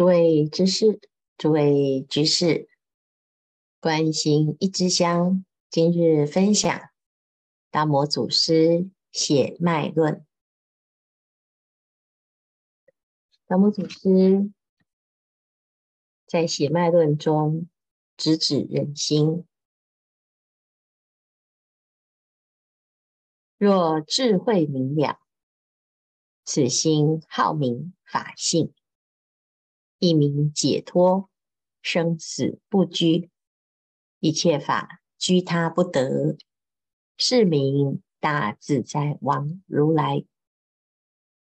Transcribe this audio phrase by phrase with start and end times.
[0.00, 0.98] 诸位知识，
[1.36, 2.70] 诸位居士，
[3.80, 6.88] 关心一支香，今日分享
[7.68, 10.26] 达摩祖师血脉论。
[13.46, 14.50] 达摩祖师
[16.24, 17.68] 在血脉论中
[18.16, 19.46] 直指人心，
[23.58, 25.20] 若智慧明了，
[26.46, 28.72] 此心号名法性。
[30.00, 31.28] 一名解脱，
[31.82, 33.30] 生死不拘，
[34.18, 36.38] 一切法拘他不得，
[37.18, 40.24] 是名大自在王如来。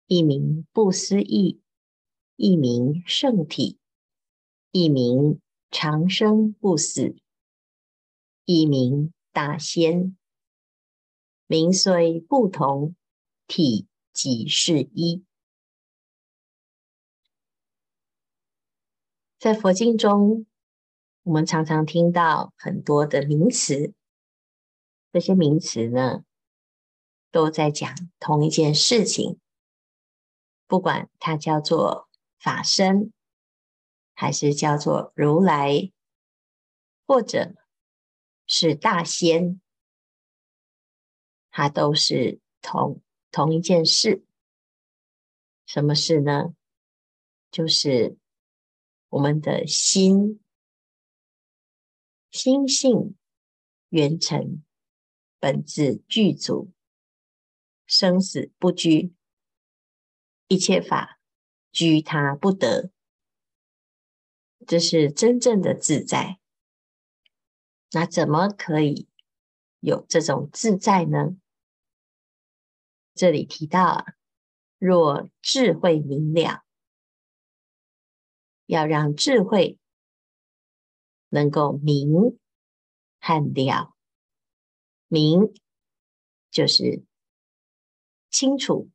[0.06, 1.60] 一名不思议，
[2.34, 3.78] 一名圣体，
[4.72, 5.40] 一名
[5.70, 7.14] 长生不死，
[8.44, 10.16] 一名大仙。
[11.46, 12.96] 名虽不同，
[13.46, 15.24] 体即是一。
[19.40, 20.44] 在佛经中，
[21.22, 23.94] 我们常常听到很多的名词，
[25.10, 26.24] 这些名词呢，
[27.30, 29.40] 都在讲同一件事情。
[30.66, 32.06] 不管它叫做
[32.38, 33.14] 法身，
[34.12, 35.90] 还是叫做如来，
[37.06, 37.54] 或者
[38.46, 39.58] 是大仙，
[41.50, 43.00] 它都是同
[43.30, 44.22] 同一件事。
[45.64, 46.54] 什么事呢？
[47.50, 48.18] 就是。
[49.10, 50.40] 我们的心
[52.30, 53.16] 心性
[53.88, 54.62] 圆成，
[55.40, 56.72] 本自具足，
[57.86, 59.12] 生死不拘，
[60.46, 61.18] 一切法
[61.72, 62.92] 拘他不得，
[64.64, 66.38] 这是真正的自在。
[67.90, 69.08] 那怎么可以
[69.80, 71.36] 有这种自在呢？
[73.12, 74.06] 这里提到，
[74.78, 76.64] 若智慧明了。
[78.70, 79.78] 要让智慧
[81.28, 82.38] 能够明
[83.18, 83.92] 和了，
[85.08, 85.52] 明
[86.52, 87.02] 就是
[88.30, 88.88] 清楚、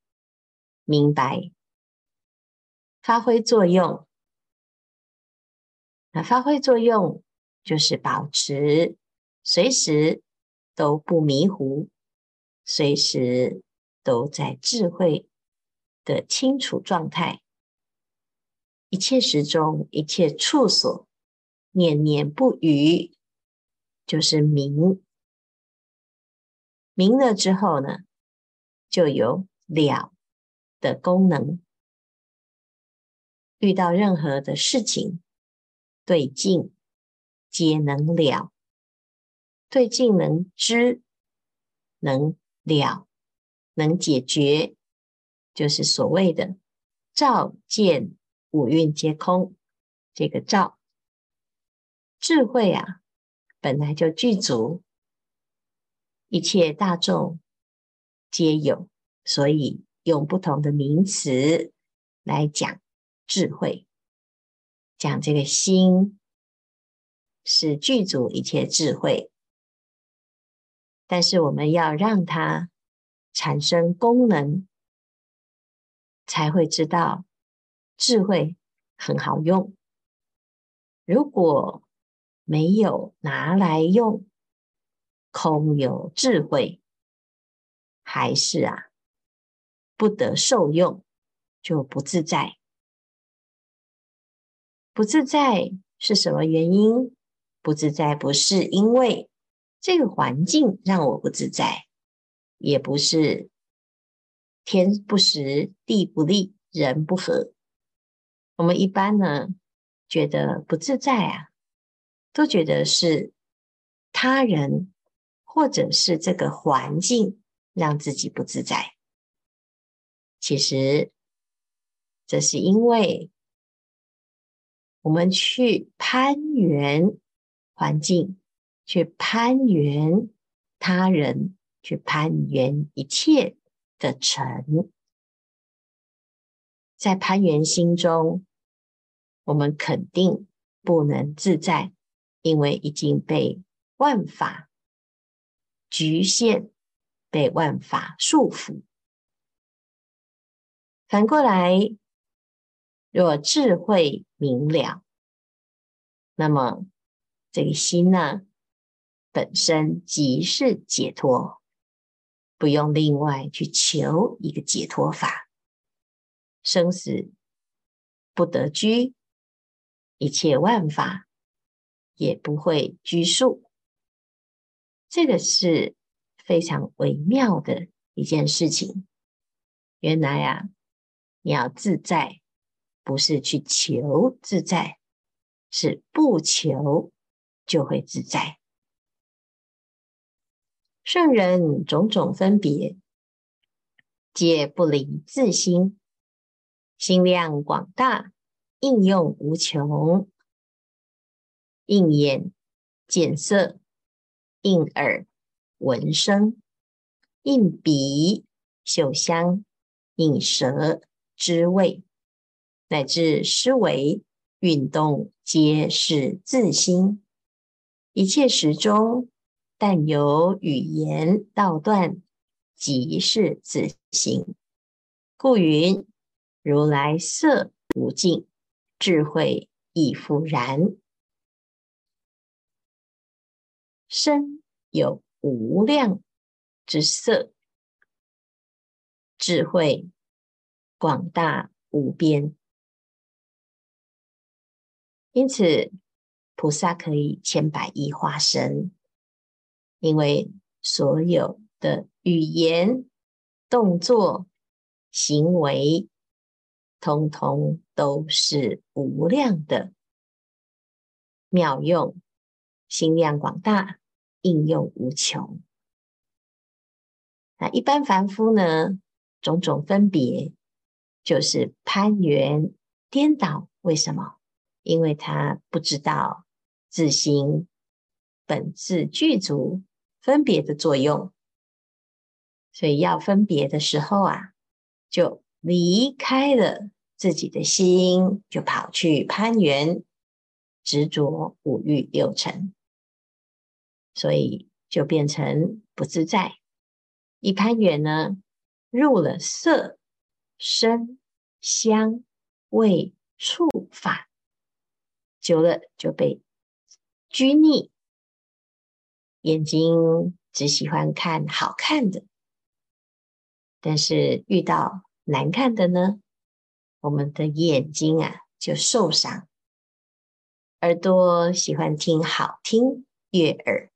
[0.86, 1.52] 明白，
[3.02, 4.08] 发挥作用。
[6.12, 7.22] 那发挥作用
[7.66, 8.96] 就是保持
[9.44, 10.24] 随时
[10.74, 11.90] 都不迷糊，
[12.64, 13.62] 随时
[14.04, 15.28] 都在智慧
[16.06, 17.42] 的清楚状态。
[18.96, 21.06] 一切时中，一切处所，
[21.72, 23.12] 念念不渝，
[24.08, 25.04] 就是明。
[26.94, 28.06] 明了之后呢，
[28.90, 30.14] 就有了
[30.80, 31.60] 的功能。
[33.58, 35.22] 遇到任何的事情，
[36.06, 36.74] 对境
[37.50, 38.54] 皆能了，
[39.70, 41.02] 对境能知，
[42.00, 43.06] 能了，
[43.74, 44.74] 能解决，
[45.54, 46.56] 就是所谓的
[47.14, 48.16] 照见。
[48.56, 49.54] 五蕴皆空，
[50.14, 50.80] 这个照
[52.20, 53.02] 智慧啊，
[53.60, 54.82] 本来就具足，
[56.30, 57.42] 一切大众
[58.32, 58.88] 皆有，
[59.26, 61.74] 所以用不同的名词
[62.24, 62.80] 来讲
[63.28, 63.86] 智慧，
[64.98, 66.18] 讲这个心
[67.44, 69.30] 是具足一切智慧，
[71.08, 72.70] 但是我们要让它
[73.34, 74.66] 产生功能，
[76.26, 77.26] 才会知道。
[77.98, 78.56] 智慧
[78.98, 79.74] 很好用，
[81.06, 81.84] 如果
[82.44, 84.26] 没有拿来用，
[85.32, 86.82] 空有智慧，
[88.04, 88.90] 还是啊
[89.98, 91.04] 不得受用，
[91.62, 92.58] 就不自在。
[94.94, 97.16] 不自在是什么原因？
[97.62, 99.30] 不自在不是因为
[99.82, 101.88] 这个环境让我不自在，
[102.60, 103.50] 也不是
[104.64, 107.55] 天不时、地不利、人不和。
[108.56, 109.50] 我们一般呢，
[110.08, 111.50] 觉得不自在啊，
[112.32, 113.34] 都觉得是
[114.12, 114.94] 他人
[115.44, 117.42] 或者是这个环境
[117.74, 118.96] 让自己不自在。
[120.40, 121.12] 其实
[122.28, 123.30] 这是因为
[125.02, 127.18] 我们去攀援
[127.74, 128.40] 环境，
[128.86, 130.30] 去攀援
[130.80, 133.58] 他人，去攀援一切
[134.00, 134.90] 的尘。
[136.96, 138.45] 在攀援心中，
[139.46, 140.48] 我们肯定
[140.82, 141.94] 不能自在，
[142.42, 143.62] 因为已经被
[143.96, 144.70] 万法
[145.90, 146.70] 局限，
[147.30, 148.82] 被万法束缚。
[151.08, 151.96] 反过来，
[153.12, 155.04] 若智慧明了，
[156.34, 156.86] 那么
[157.52, 158.42] 这个心呢，
[159.32, 161.62] 本身即是解脱，
[162.58, 165.48] 不用另外去求一个解脱法。
[166.64, 167.32] 生死
[168.34, 169.14] 不得居，
[170.18, 171.28] 一切万法
[172.16, 173.64] 也不会拘束。
[175.10, 175.96] 这个是
[176.38, 179.08] 非常微妙的一件事情。
[180.00, 180.70] 原来啊，
[181.42, 182.42] 你要自在，
[183.04, 185.00] 不是去求自在，
[185.70, 187.12] 是不求
[187.66, 188.60] 就会自在。
[191.04, 192.98] 圣人种种分别，
[194.34, 196.00] 皆不离自心，
[196.98, 198.32] 心量广大，
[198.80, 200.30] 应用无穷，
[201.86, 202.52] 应眼
[203.08, 203.80] 见色，
[204.62, 205.26] 应耳
[205.78, 206.62] 闻声，
[207.44, 208.46] 应鼻
[208.84, 209.66] 嗅香，
[210.16, 211.02] 应舌
[211.36, 212.04] 知味，
[212.90, 214.22] 乃至思维
[214.60, 217.24] 运动，皆是自心。
[218.14, 219.30] 一切时中，
[219.78, 222.22] 但有语言道断，
[222.76, 224.56] 即是自心。
[225.38, 226.06] 故云：
[226.62, 228.48] 如来色无尽，
[228.98, 230.96] 智慧亦复然。
[234.08, 236.22] 身有无量
[236.86, 237.52] 之色，
[239.38, 240.10] 智慧
[240.98, 242.56] 广大无边。
[245.34, 245.92] 因此，
[246.56, 248.92] 菩萨可以千百亿化身。
[250.00, 250.52] 因为
[250.82, 253.10] 所有的语言、
[253.68, 254.48] 动作、
[255.12, 256.08] 行为，
[257.00, 259.94] 通通都是无量的
[261.50, 262.16] 妙用，
[262.88, 264.00] 心量广大，
[264.42, 265.62] 应用无穷。
[267.58, 269.00] 那一般凡夫呢，
[269.42, 270.54] 种种分别，
[271.24, 272.74] 就是攀缘
[273.10, 273.70] 颠倒。
[273.82, 274.38] 为什么？
[274.84, 276.46] 因为他不知道
[276.90, 277.68] 自心
[278.46, 279.84] 本自具足。
[280.22, 281.32] 分别的作用，
[282.72, 284.54] 所以要分别的时候啊，
[285.08, 290.04] 就离开了自己的心，就跑去攀缘、
[290.84, 292.76] 执着五欲六尘，
[294.14, 296.60] 所以就变成不自在。
[297.40, 298.38] 一攀缘呢，
[298.92, 299.98] 入了色、
[300.60, 301.18] 声、
[301.60, 302.24] 香、
[302.70, 304.30] 味、触、法，
[305.42, 306.42] 久了就被
[307.28, 307.90] 拘泥。
[309.42, 312.24] 眼睛只喜欢看好看的，
[313.82, 316.20] 但是遇到难看的呢，
[317.02, 319.48] 我们的眼睛啊就受伤。
[320.82, 323.92] 耳朵喜欢听好听悦耳，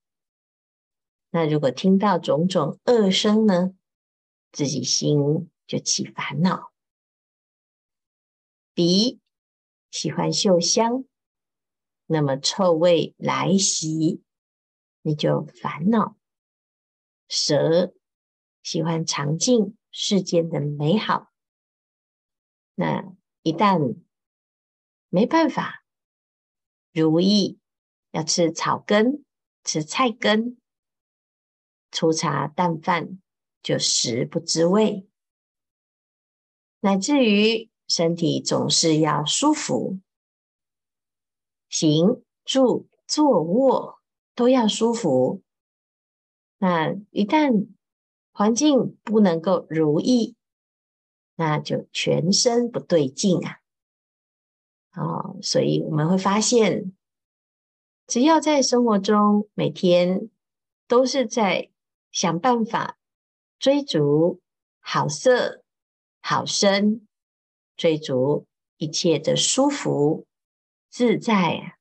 [1.29, 3.75] 那如果听到种种恶声呢，
[4.51, 6.71] 自己心就起烦恼。
[8.73, 9.19] 鼻
[9.91, 11.05] 喜欢嗅香，
[12.07, 14.23] 那么臭味来袭。
[15.01, 16.17] 你就烦恼，
[17.29, 17.93] 舌
[18.61, 21.31] 喜欢尝尽世间的美好，
[22.75, 23.97] 那一旦
[25.09, 25.83] 没办法
[26.91, 27.59] 如意，
[28.11, 29.23] 要吃草根、
[29.63, 30.57] 吃菜根、
[31.91, 33.21] 粗茶淡饭，
[33.61, 35.07] 就食不知味，
[36.79, 39.99] 乃至于身体总是要舒服，
[41.69, 43.99] 行住坐卧。
[44.35, 45.43] 都要舒服。
[46.59, 47.67] 那一旦
[48.39, 50.37] 环境不能够如意，
[51.35, 53.59] 那就全身不对劲啊！
[54.95, 56.95] 哦，所以我们会发现，
[58.07, 60.29] 只要在生活中每天
[60.87, 61.69] 都是在
[62.13, 62.97] 想办法
[63.59, 64.39] 追逐
[64.79, 65.61] 好色、
[66.21, 67.05] 好身，
[67.75, 68.47] 追逐
[68.77, 70.25] 一切的舒服
[70.89, 71.75] 自在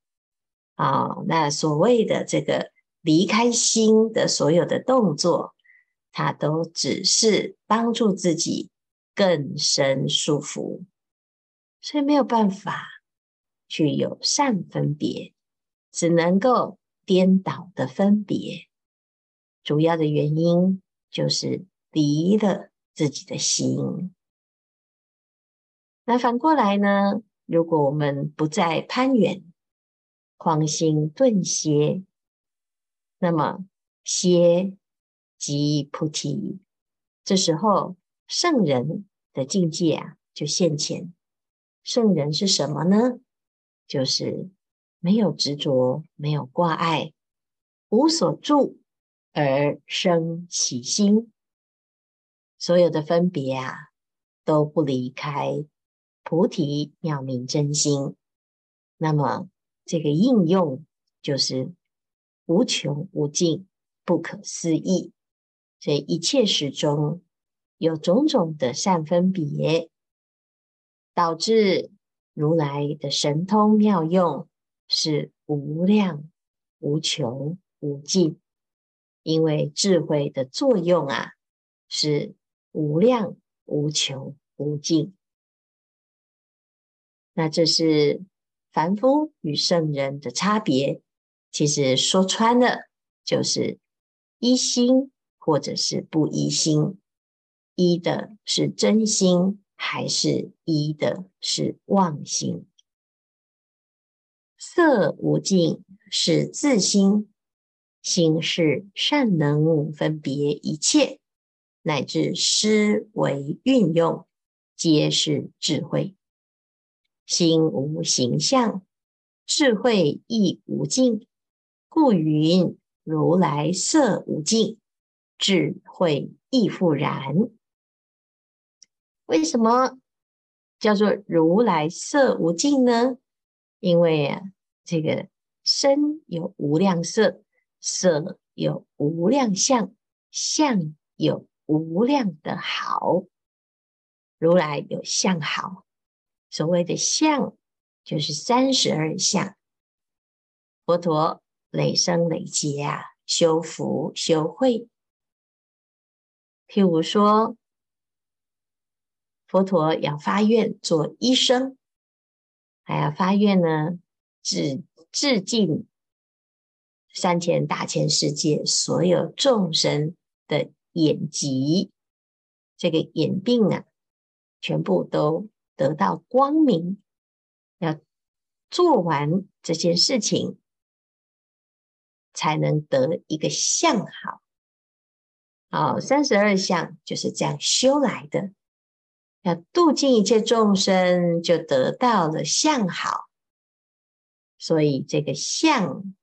[0.75, 1.15] 啊。
[1.19, 5.55] 哦，那所谓的这个离开心的所有的动作，
[6.13, 8.71] 它都只是帮助自己
[9.15, 10.85] 更深束缚，
[11.81, 12.87] 所以没有办法
[13.69, 15.35] 去有善分别，
[15.93, 18.69] 只能够颠倒的分别。
[19.63, 24.15] 主要的原因就是离了自己的心。
[26.05, 27.23] 那反过来呢？
[27.45, 29.45] 如果我们不再攀缘。
[30.41, 32.05] 狂心顿歇，
[33.19, 33.65] 那么
[34.05, 34.78] 歇
[35.39, 36.59] 即菩提。
[37.25, 41.15] 这时候圣人的境界啊，就现前。
[41.83, 43.21] 圣人是什么呢？
[43.87, 44.51] 就是
[44.99, 47.13] 没有执着，没有挂碍，
[47.89, 48.79] 无所住
[49.33, 51.33] 而生其心。
[52.59, 53.75] 所有的分别啊，
[54.45, 55.65] 都不离开
[56.23, 58.15] 菩提妙明真心。
[58.97, 59.49] 那么。
[59.91, 60.85] 这个应用
[61.23, 61.73] 就是
[62.45, 63.67] 无穷无尽、
[64.05, 65.15] 不可思议，
[65.81, 67.23] 所以一切时中
[67.77, 69.91] 有种种的善分别，
[71.15, 71.91] 导致
[72.35, 74.49] 如来的神通妙用
[74.89, 76.31] 是无量
[76.79, 78.41] 无穷无尽，
[79.23, 81.33] 因为智慧的作用啊
[81.89, 82.35] 是
[82.73, 85.15] 无量无穷无尽。
[87.35, 88.25] 那这是
[88.73, 91.01] 凡夫与圣人的差别，
[91.53, 92.89] 其实说穿了
[93.23, 93.79] 就是
[94.41, 95.13] 一心
[95.49, 96.99] 或者是不依心，
[97.75, 102.67] 依的是真心还是依的是妄心。
[104.59, 107.33] 色无尽是自心，
[108.03, 111.19] 心是善能分别一切，
[111.81, 114.27] 乃至思维运用，
[114.77, 116.15] 皆是智慧。
[117.25, 118.83] 心无形象，
[119.47, 121.27] 智慧亦无尽，
[121.89, 124.79] 故云如来色无尽，
[125.39, 127.35] 智慧亦复然。
[129.27, 129.99] 为什么
[130.79, 133.17] 叫做如来色无尽呢？
[133.79, 134.43] 因为啊，
[134.85, 135.29] 这个
[135.63, 137.43] 身有无量色，
[137.81, 139.95] 色有无量相，
[140.31, 143.25] 相有无量的好，
[144.39, 145.85] 如来有相好。
[146.51, 147.57] 所谓的相，
[148.03, 149.55] 就是三十二相。
[150.87, 154.89] 佛陀累生累劫啊，修福修慧。
[156.69, 157.57] 譬如说，
[159.47, 161.77] 佛陀要发愿做医生，
[162.85, 163.99] 还要发愿呢，
[164.43, 165.89] 治治尽
[167.13, 170.15] 三千大千世界所有众生
[170.47, 171.91] 的眼疾，
[172.77, 173.85] 这个眼病啊，
[174.61, 175.49] 全部都。
[175.79, 177.01] 得到光明，
[177.79, 178.01] 要
[178.69, 180.59] 做完这件事情，
[182.35, 184.43] 才能得一个相好。
[185.71, 188.53] 好，三十二相就是这样修来的。
[189.43, 193.29] 要度尽一切众生，就得到了相好。
[194.59, 196.15] 所以这个相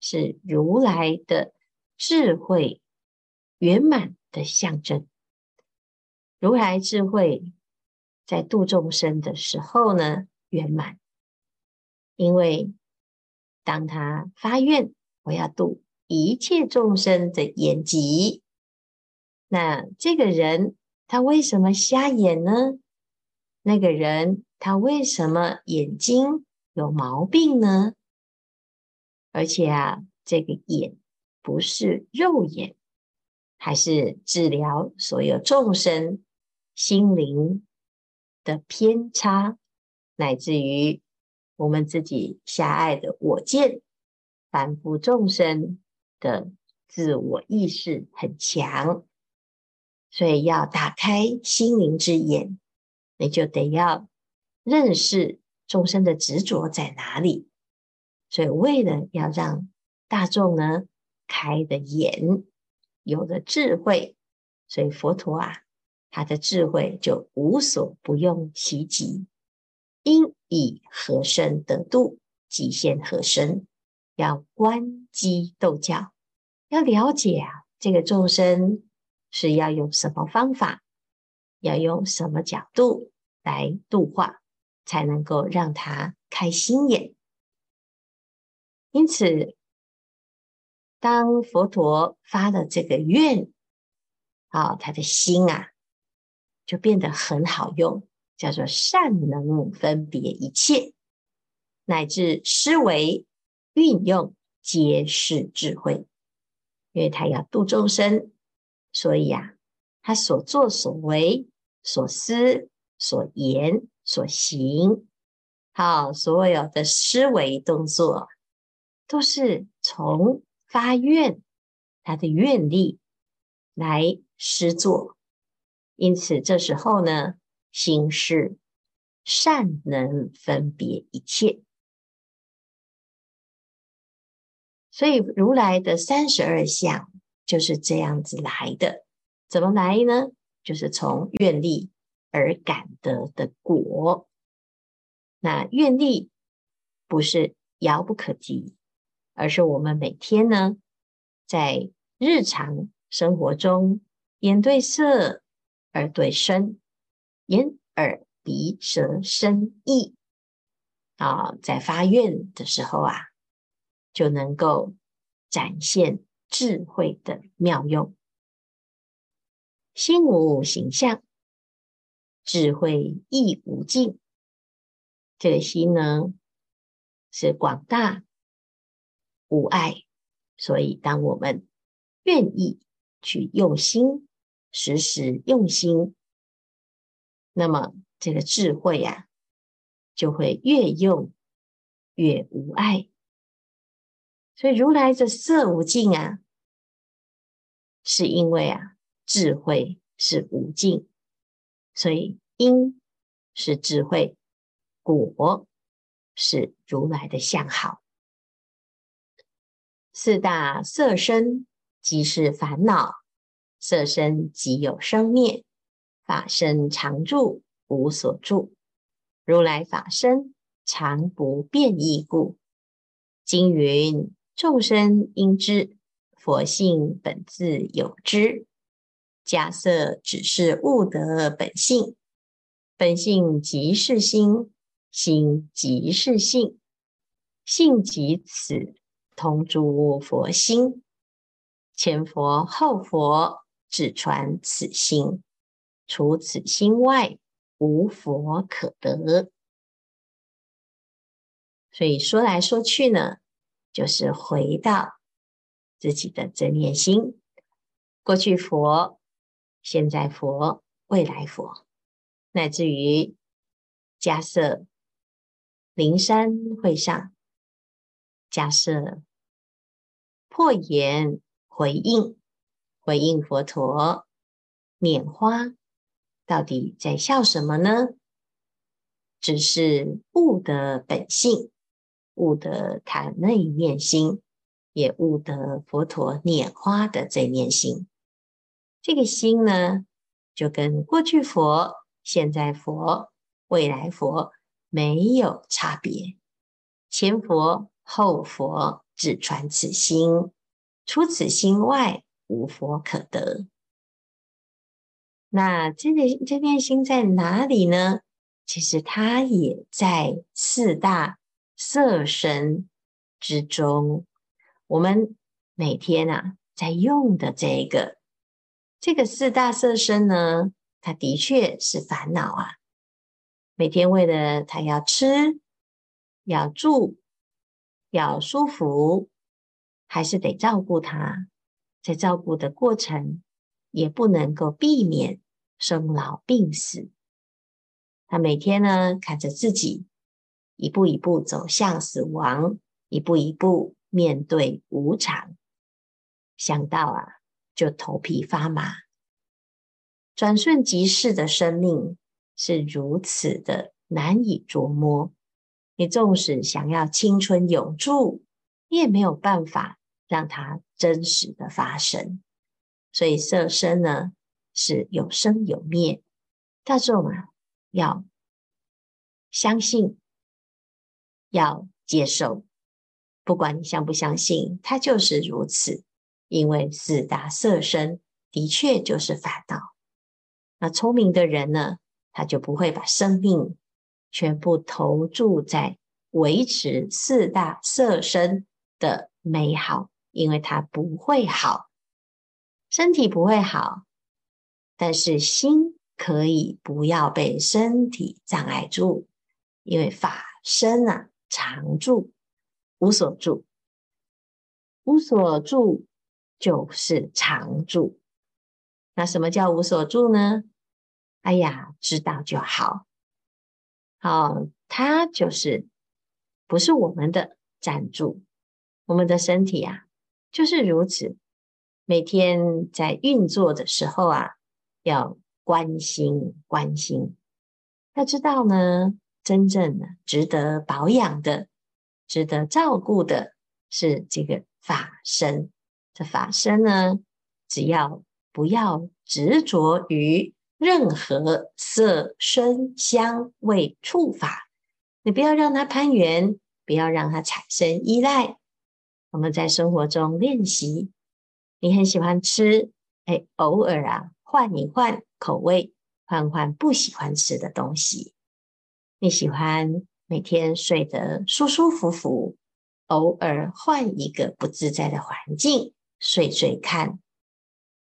[0.00, 1.52] 是如来的
[1.96, 2.80] 智慧
[3.58, 5.06] 圆满的象征。
[6.38, 7.52] 如来智慧。
[8.26, 11.00] 在度众生的时候呢，圆满。
[12.14, 12.72] 因为
[13.64, 18.40] 当他发愿，我要度一切众生的眼疾，
[19.52, 20.76] 那这个人
[21.08, 22.78] 他为什么瞎眼呢？
[23.62, 27.94] 那个人他为什么眼睛有毛病呢？
[29.32, 30.96] 而且啊，这个眼
[31.42, 32.76] 不是肉眼，
[33.58, 36.22] 还是治疗所有众生
[36.74, 37.66] 心灵。
[38.42, 39.58] 的偏差，
[40.16, 41.02] 乃至于
[41.56, 43.82] 我们自己狭隘的我见，
[44.50, 45.78] 凡夫众生
[46.18, 46.50] 的
[46.88, 49.04] 自我意识很强，
[50.10, 52.58] 所以要打开心灵之眼，
[53.16, 54.08] 你就得要
[54.64, 57.48] 认识众生的执着在哪里。
[58.28, 59.68] 所以，为了要让
[60.08, 60.84] 大众呢
[61.26, 62.44] 开的眼，
[63.02, 64.16] 有了智慧，
[64.68, 65.62] 所以佛陀啊。
[66.12, 69.26] 他的智慧就无所不用其极，
[70.02, 73.64] 应以何身得度，即现何身。
[74.16, 76.12] 要观机斗教，
[76.68, 78.82] 要了解啊，这个众生
[79.30, 80.82] 是要用什么方法，
[81.60, 84.40] 要用什么角度来度化，
[84.84, 87.14] 才能够让他开心眼。
[88.90, 89.56] 因此，
[90.98, 93.50] 当佛陀发了这个愿，
[94.48, 95.68] 啊，他的心啊。
[96.66, 98.06] 就变得很好用，
[98.36, 100.92] 叫做善能分别一切，
[101.84, 103.26] 乃至思维
[103.72, 106.06] 运用，皆是智慧。
[106.92, 108.30] 因为他要度众生，
[108.92, 109.54] 所以呀、啊，
[110.02, 111.48] 他所作所为、
[111.82, 112.68] 所思
[112.98, 115.06] 所言所行，
[115.72, 118.28] 好，所有的思维动作，
[119.06, 121.40] 都是从发愿
[122.02, 122.98] 他的愿力
[123.74, 125.16] 来施作。
[125.96, 127.34] 因此，这时候呢，
[127.72, 128.56] 心是
[129.22, 131.60] 善能分别一切。
[134.90, 137.10] 所以，如来的三十二相
[137.50, 139.04] 就是这样子来的。
[139.48, 140.30] 怎么来呢？
[140.62, 141.90] 就是从愿力
[142.30, 144.28] 而感得的果。
[145.40, 146.30] 那愿力
[147.08, 148.76] 不是遥不可及，
[149.34, 150.76] 而是我们每天呢，
[151.44, 154.00] 在日常生活中，
[154.38, 155.42] 眼对色。
[155.92, 156.78] 耳对声，
[157.46, 160.14] 眼耳鼻舌身意，
[161.16, 163.30] 啊，在发愿的时候啊，
[164.12, 164.94] 就能够
[165.48, 168.14] 展现智慧的妙用。
[169.94, 171.22] 心无形象，
[172.44, 174.18] 智慧亦无尽。
[175.38, 176.34] 这个心呢
[177.30, 178.22] 是广大
[179.48, 180.04] 无碍，
[180.56, 181.66] 所以当我们
[182.24, 182.80] 愿意
[183.22, 184.28] 去用心，
[184.70, 186.14] 时时用心，
[187.52, 189.28] 那么这个智慧呀、啊，
[190.14, 191.32] 就会越用
[192.14, 193.08] 越无碍。
[194.60, 196.38] 所以如来的色无尽啊，
[198.04, 201.08] 是因为啊，智慧是无尽，
[201.94, 203.00] 所以因
[203.54, 204.36] 是智慧，
[205.02, 205.66] 果
[206.34, 208.02] 是如来的相好。
[210.12, 211.66] 四大色身
[212.02, 213.14] 即是烦恼，
[213.78, 215.64] 色身即有生灭，
[216.26, 218.74] 法身常住，无所住。
[219.46, 222.58] 如来法身常不变异故。
[223.46, 224.36] 经云。
[224.60, 225.96] 众生应知，
[226.36, 228.66] 佛性本自有之。
[229.42, 232.14] 假设只是悟得本性，
[232.98, 234.70] 本性即是心，
[235.10, 236.78] 心即是性，
[237.64, 238.92] 性即此，
[239.34, 241.02] 同诸佛心。
[241.94, 245.42] 前佛后佛，只传此心，
[246.06, 247.38] 除此心外，
[247.78, 249.50] 无佛可得。
[251.90, 253.38] 所以说来说去呢，
[253.92, 255.20] 就是回到
[255.98, 257.40] 自己的真念心，
[258.22, 259.20] 过去佛、
[259.82, 261.86] 现在佛、未来佛，
[262.52, 263.34] 乃至于
[264.20, 264.86] 迦叶
[265.94, 266.50] 灵山
[266.82, 267.34] 会上，
[268.50, 269.22] 迦叶
[270.48, 272.38] 破颜回应，
[273.00, 274.26] 回应佛陀
[274.98, 275.74] 拈花，
[276.46, 278.08] 到底在笑什么呢？
[279.40, 281.70] 只是悟的本性。
[282.40, 284.40] 悟得他那念心，
[284.94, 288.08] 也悟得佛陀拈花的这念心。
[289.02, 290.06] 这个心呢，
[290.54, 293.30] 就跟过去佛、现在佛、
[293.68, 294.52] 未来佛
[294.88, 296.38] 没有差别。
[297.10, 300.50] 前佛后佛只传此心，
[301.04, 303.66] 除此心外，无佛可得。
[305.50, 308.20] 那这个这念心在哪里呢？
[308.64, 311.39] 其实它也在四大。
[311.82, 312.90] 色身
[313.38, 314.26] 之中，
[314.86, 315.34] 我们
[315.74, 318.18] 每天啊在用的这个
[319.00, 322.74] 这个四大色身呢，它的确是烦恼啊。
[323.76, 325.58] 每天为了它要吃、
[326.44, 327.18] 要住、
[328.10, 329.30] 要舒服，
[330.06, 331.48] 还是得照顾它。
[332.02, 333.42] 在照顾的过程，
[333.90, 335.40] 也不能够避免
[335.78, 337.08] 生老病死。
[338.26, 340.04] 他每天呢看着自己。
[340.80, 342.78] 一步一步走向死亡，
[343.10, 345.54] 一步一步面对无常，
[346.56, 347.40] 想到啊，
[347.74, 348.94] 就头皮发麻。
[350.34, 352.16] 转瞬即逝的生命
[352.56, 355.30] 是如此的难以捉摸。
[355.96, 358.42] 你纵使想要青春永驻，
[358.88, 362.42] 你也没有办法让它真实的发生。
[363.12, 364.32] 所以色身呢，
[364.72, 366.22] 是有生有灭。
[366.84, 367.50] 大众啊，
[367.90, 368.24] 要
[369.50, 370.16] 相信。
[371.50, 372.64] 要接受，
[373.44, 376.04] 不管你相不相信，它就是如此。
[376.48, 379.94] 因为四大色身的确就是烦恼。
[380.80, 381.98] 那聪明的人呢，
[382.32, 383.76] 他就不会把生命
[384.32, 385.96] 全部投注在
[386.30, 388.66] 维持四大色身
[388.98, 391.88] 的美好，因为它不会好，
[392.88, 394.02] 身体不会好，
[394.96, 399.28] 但是心可以不要被身体障碍住，
[399.84, 401.29] 因为法身啊。
[401.50, 402.32] 常住，
[402.98, 403.66] 无所住，
[405.04, 406.06] 无所住
[406.58, 408.18] 就是常住。
[409.14, 410.62] 那什么叫无所住呢？
[411.42, 413.06] 哎呀，知道就好。
[414.18, 415.86] 好，它就是
[416.66, 418.42] 不是我们的暂住，
[419.06, 420.06] 我们的身体啊，
[420.52, 421.36] 就是如此。
[422.04, 424.56] 每天在运作的时候啊，
[425.02, 427.36] 要关心关心，
[428.14, 429.14] 要知道呢。
[429.42, 431.68] 真正的值得保养的、
[432.26, 433.54] 值得照顾的，
[433.88, 435.70] 是这个法身。
[436.12, 437.20] 这法身呢，
[437.68, 438.22] 只要
[438.52, 444.68] 不要执着于任何色、声、香、味、触法，
[445.22, 448.56] 你不要让它攀缘，不要让它产生依赖。
[449.30, 451.10] 我们在生活中练习，
[451.78, 452.90] 你很喜欢吃，
[453.24, 455.92] 哎，偶尔啊，换一换口味，
[456.24, 458.34] 换换不喜欢吃的东西。
[459.22, 462.56] 你喜欢每天睡得舒舒服服，
[463.08, 467.18] 偶尔换一个不自在的环境睡睡看。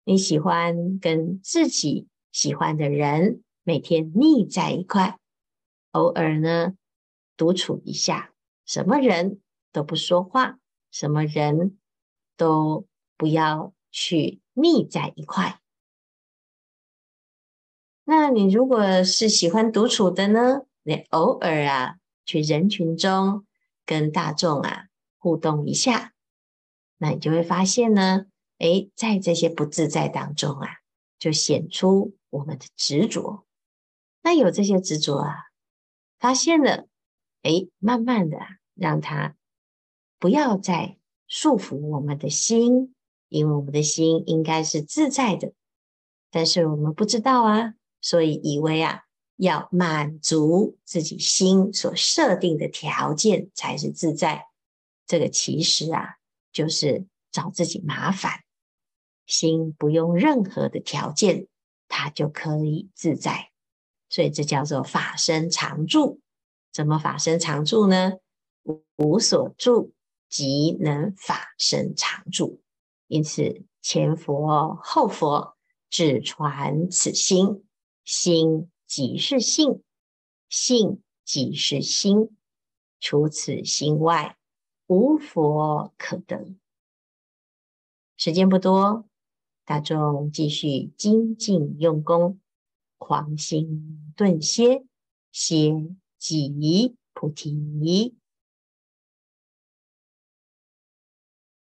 [0.06, 5.20] 你喜欢跟自己喜欢的人每天腻在一块，
[5.92, 6.76] 偶尔呢
[7.36, 8.32] 独处一下，
[8.66, 9.42] 什么人
[9.74, 10.58] 都不说话，
[10.90, 11.78] 什么人
[12.38, 12.88] 都
[13.18, 15.60] 不要去腻在一块。
[18.06, 20.62] 那你如果是喜欢独处的呢？
[20.84, 23.46] 你偶尔啊，去人群中
[23.86, 26.14] 跟大众啊互动一下，
[26.98, 28.26] 那你就会发现呢，
[28.60, 30.68] 诶，在这些不自在当中啊，
[31.18, 33.46] 就显出我们的执着。
[34.22, 35.34] 那有这些执着啊，
[36.20, 36.88] 发现了，
[37.44, 39.36] 诶，慢慢的啊，让它
[40.20, 42.94] 不要再束缚我们的心，
[43.30, 45.54] 因为我们的心应该是自在的，
[46.30, 47.76] 但是我们不知道啊。
[48.02, 49.04] 所以以为啊，
[49.36, 54.48] 要满足自己心所设定的条件才是自在，
[55.06, 56.18] 这个其实啊，
[56.52, 58.44] 就是找自己麻烦。
[59.26, 61.48] 心不用任何的条件，
[61.88, 63.50] 它就可以自在。
[64.10, 66.22] 所以这叫做法身常住。
[66.72, 68.14] 怎么法身常住呢？
[68.98, 69.94] 无所住，
[70.30, 72.62] 即能法身常住。
[73.08, 75.58] 因此，前佛后佛
[75.90, 77.66] 只传此心。
[78.06, 79.82] 心即是性，
[80.50, 82.30] 性即是心，
[83.00, 84.38] 除此心外，
[84.86, 86.54] 无佛可得。
[88.16, 89.10] 时间不多，
[89.66, 92.40] 大众继续精进用功，
[93.00, 94.86] 狂心顿歇，
[95.32, 95.74] 歇
[96.20, 98.16] 即菩提。